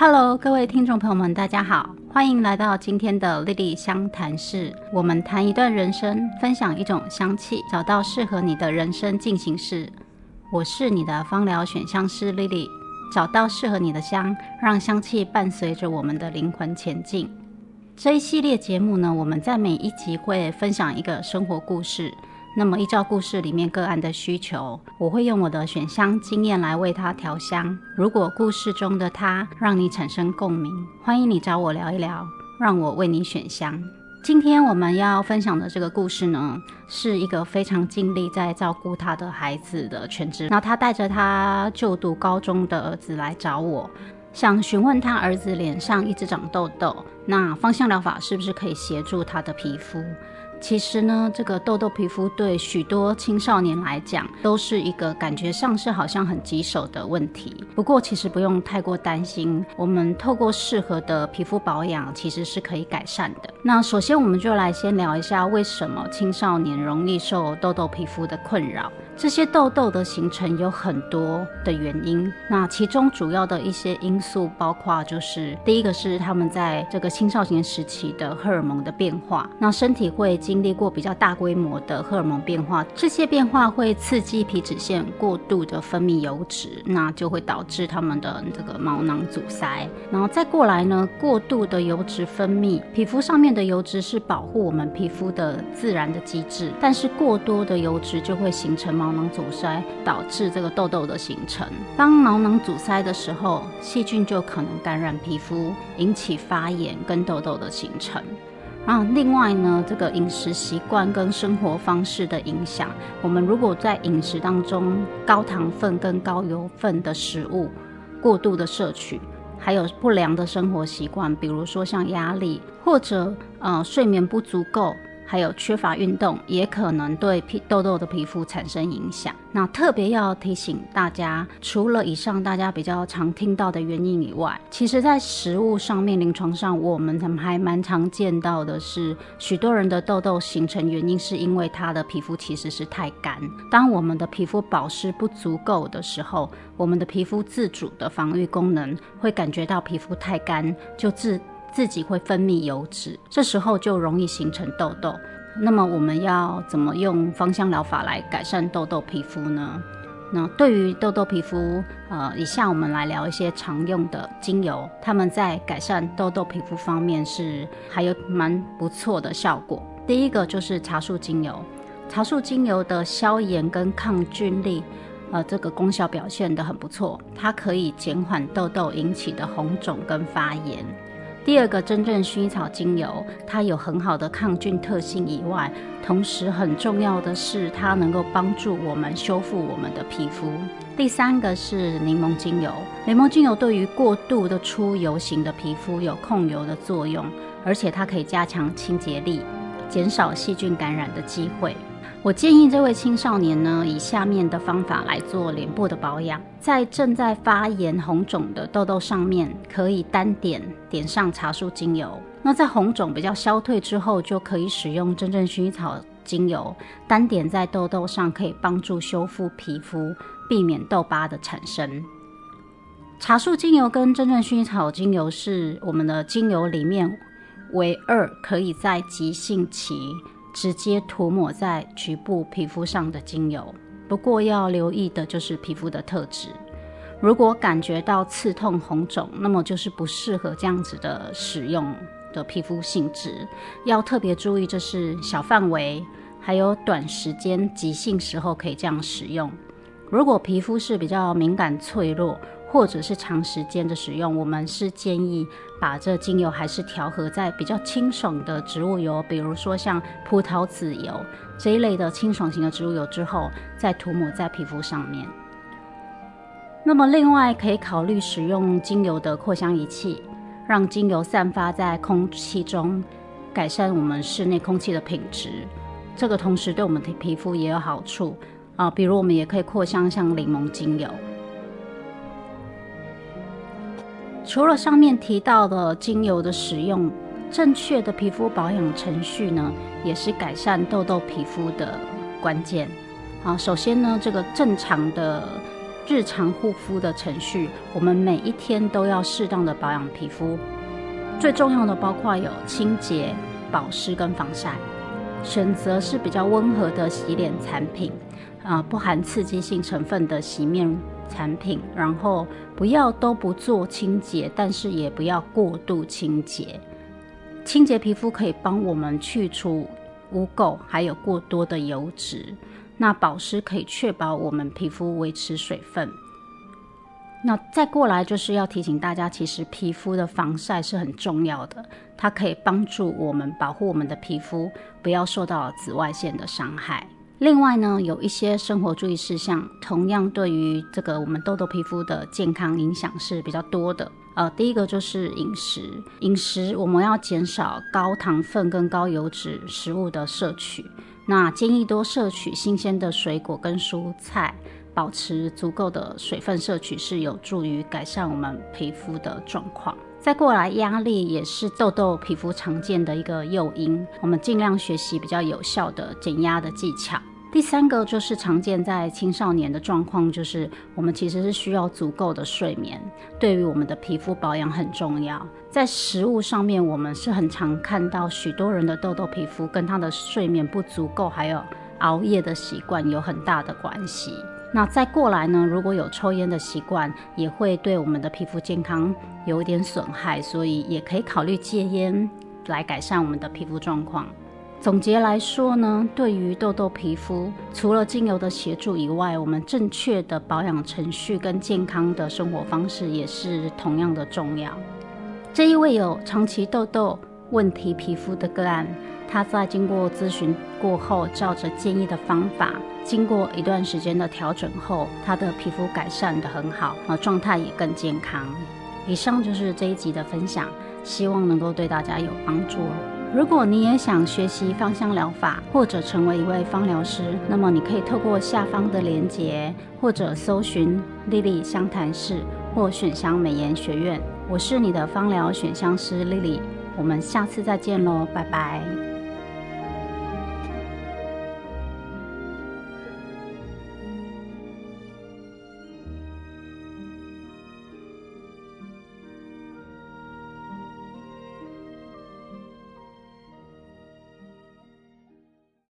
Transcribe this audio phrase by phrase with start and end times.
[0.00, 4.72] Hello，各位听众朋友们，大家好，欢迎来到今天的莉莉香谈室。
[4.92, 9.92] 我们谈一段人生，分享一种香气，找到适合你的人生进行式。
[10.52, 12.68] 我是你的芳疗选香师莉莉，
[13.12, 17.28] 找到适合你的香，让香气伴随着我们的灵魂前进。
[17.96, 22.14] 这一系列节目呢，我们在每一集会分享一个生活故事。
[22.58, 27.78] 那么依照故事里面个案的需求，我会用我的选香经验来为他调香。
[27.94, 30.72] 如果故事中的他让你产生共鸣，
[31.04, 32.26] 欢迎你找我聊一聊，
[32.58, 33.80] 让我为你选香。
[34.24, 40.48] 今天我们要分享的这个故事呢，是一个非常尽力在照顾他的孩子的全职。
[40.50, 43.88] 那他带着他就读高中的儿子来找我。
[44.32, 50.02] 想询问他儿子脸上一直长痘痘，那芳香疗法是不是可以协助他的皮肤？
[50.60, 57.64] 其实呢，这个痘痘皮肤对许多青少年来讲都是一个感觉上是好像很棘手的问题。
[57.74, 63.48] 不过其实不用太过担心，我们透过适合的皮肤保养，其实是可以改善的。
[63.62, 68.90] 那首先我们就来先聊一下为什么青少年容易受痘痘皮肤的困扰。
[69.16, 99.12] 这些痘痘的形成有很多的原因，那其中主要的一些因素包括，就是第一个是他们在这个青少年时期的荷尔蒙的变化，那身体会经历过比较大规模的荷尔蒙变化，这些变化会刺激皮脂腺过度的分泌油脂，那就会导致他们的这个毛囊阻塞，然后再过来呢，过度的油脂分泌，皮肤上面的油脂是保护我们皮肤的自然的机制，但是过多的油脂就会形成毛。
[99.18, 101.66] 囊阻塞导致这个痘痘的形成。
[101.96, 108.22] 当毛囊阻塞的时候，细菌就可能感染皮肤，引起发炎跟痘痘的形成。
[108.88, 112.88] 啊另外呢，这个饮食习惯跟生活方式的影响，
[113.20, 117.68] 我们如果在饮食当中高糖分跟高油分的食物
[118.22, 119.20] 过度的摄取，
[119.58, 124.94] 还有不良的生活习惯，比如说像压力或者呃睡眠不足够。
[125.30, 129.34] 还有缺乏运动，也可能对皮痘痘的皮肤产生影响。
[129.52, 143.38] 那特别要提醒大家，除了以上大家比较常听到的原因以外，其实在食物上面、临床上，我们还蛮常见到的是，许多人的痘痘形成原因是因为他的皮肤其实是太干。
[143.70, 151.38] 当我们的皮肤保湿不足够的时候，我们的皮肤自主的防御功能会感觉到皮肤太干，就自
[151.72, 155.14] 自己会分泌油脂，这时候就容易形成痘痘。
[155.60, 159.82] 那么我们要怎么用芳香疗法来改善痘痘皮肤呢？
[160.30, 169.82] 那对于痘痘皮肤，呃，以下我们来聊一些常用的精油，它们在改善痘痘皮肤方面是还有蛮不错的效果。
[170.06, 171.58] 第一个就是茶树精油，
[172.08, 174.84] 茶树精油的消炎跟抗菌力，
[175.32, 180.84] 呃，这个功效表现得很不错，它可以减缓痘痘引起的红肿跟发炎。
[181.48, 185.72] 第二个真正薰衣草精油，它有很好的抗菌特性以外，
[186.04, 190.52] 同时很重要的是，它能够帮助我们修复我们的皮肤。
[190.94, 192.70] 第三个是柠檬精油，
[193.06, 197.24] 柠檬精油对于过度的出油型的皮肤有控油的作用，
[197.64, 199.40] 而且它可以加强清洁力，
[199.88, 201.74] 减少细菌感染的机会。
[202.20, 206.40] 我建议这位青少年呢，以下面的方法来做脸部的保养。
[206.60, 212.20] 在正在发炎红肿的痘痘上面，可以单点点上茶树精油。
[212.42, 216.74] 那在红肿比较消退之后，就可以使用真正薰衣草精油，
[217.06, 220.12] 单点在痘痘上，可以帮助修复皮肤，
[220.48, 222.02] 避免痘疤的产生。
[223.20, 227.18] 茶树精油跟真正薰衣草精油是我们的精油里面
[227.74, 230.12] 唯二可以在急性期。
[230.60, 233.72] 直接涂抹在局部皮肤上的精油，
[234.08, 236.48] 不过要留意的就是皮肤的特质。
[237.20, 241.94] 如果感觉到刺痛、红肿，那么就是不适合这样子的使用
[242.32, 243.46] 的皮肤性质。
[243.84, 246.04] 要特别注意，这是小范围，
[246.40, 249.48] 还有短时间、急性时候可以这样使用。
[250.10, 252.36] 如果皮肤是比较敏感、脆弱，
[252.70, 255.46] 或者是长时间的使用，我们是建议
[255.80, 261.18] 把这精油还是调和在比较清爽的植物油，比如说像葡萄籽油
[261.56, 265.26] 这一类的清爽型的植物油之后，再涂抹在皮肤上面。
[266.84, 270.22] 那么另外可以考虑使用精油的扩香仪器，
[270.66, 273.02] 让精油散发在空气中，
[273.52, 275.66] 改善我们室内空气的品质。
[276.14, 278.36] 这个同时对我们的皮肤也有好处
[278.76, 281.08] 啊，比如我们也可以扩香像柠檬精油。
[284.48, 287.10] 除了上面提到的精油的使用，
[287.50, 289.70] 正确的皮肤保养程序呢，
[290.02, 292.00] 也是改善痘痘皮肤的
[292.40, 292.88] 关键。
[293.44, 295.46] 啊，首先呢，这个正常的
[296.06, 300.58] 日常护肤的程序，我们每一天都要适当的保养皮肤。
[301.38, 303.34] 最重要的包括有清洁、
[303.70, 304.72] 保湿跟防晒。
[305.42, 308.10] 选择是比较温和的洗脸产品，
[308.64, 310.96] 啊，不含刺激性成分的洗面
[311.28, 311.80] 产品。
[311.94, 316.80] 然后不要都不做清洁，但是也不要过度清洁。
[317.64, 319.86] 清洁皮肤可以帮我们去除
[320.32, 322.54] 污垢，还有过多的油脂。
[322.96, 326.10] 那保湿可以确保我们皮肤维持水分。
[327.44, 331.84] 那再过来就是要提醒大家，其实皮肤的防晒是很重要的，
[332.16, 334.68] 它可以帮助我们保护我们的皮肤
[335.02, 337.06] 不要受到紫外线的伤害。
[337.38, 344.10] 另外呢，有一些生活注意事项，同样对于这个我们痘痘皮肤的健康影响是比较多的。
[344.34, 350.84] 呃，第一个就是饮食，饮食我们要减少高糖分跟高油脂食物的摄取。
[351.26, 354.52] 那建议多摄取新鲜的水果跟蔬菜，
[354.92, 359.96] 保持足够的水分摄取是有助于改善我们皮肤的状况。
[360.18, 367.16] 再过来，压力也是痘痘皮肤常见的一个诱因，我们尽量学习比较有效的减压的技巧。
[367.50, 373.00] 第三个就是常见在青少年的状况，就是我们其实是需要足够的睡眠，
[373.40, 375.44] 对于我们的皮肤保养很重要。
[375.70, 381.58] 在食物上面，我们是很常看到许多人的痘痘皮肤跟他的睡眠不足够，还有
[382.00, 384.32] 熬夜的习惯有很大的关系。
[384.70, 389.14] 那再过来呢，如果有抽烟的习惯，也会对我们的皮肤健康
[389.46, 392.28] 有一点损害，所以也可以考虑戒烟
[392.66, 394.26] 来改善我们的皮肤状况。
[394.80, 404.70] 总结来说呢，对于痘痘皮肤，除了精油的协助以外，我们正确的保养程序跟健康的生活方式也是同样的重要。
[405.52, 407.18] 这一位有长期痘痘
[407.50, 408.86] 问题皮肤的个案，
[409.28, 412.72] 他在经过咨询过后，照着建议的方法，
[413.02, 418.46] 经过一段时间的调整后，他的皮肤改善的很好，啊，状态也更健康。
[419.08, 420.68] 以上就是这一集的分享，
[421.02, 422.78] 希望能够对大家有帮助。
[423.34, 432.38] 如果你也想学习芳香疗法，或者成为一位芳疗师，那么你可以透过下方的链接，或者搜寻莉莉香谈室
[432.74, 434.20] 或选香美颜学院。
[434.48, 436.60] 我是你的芳疗选香师莉莉，
[436.96, 439.07] 我们下次再见喽，拜拜。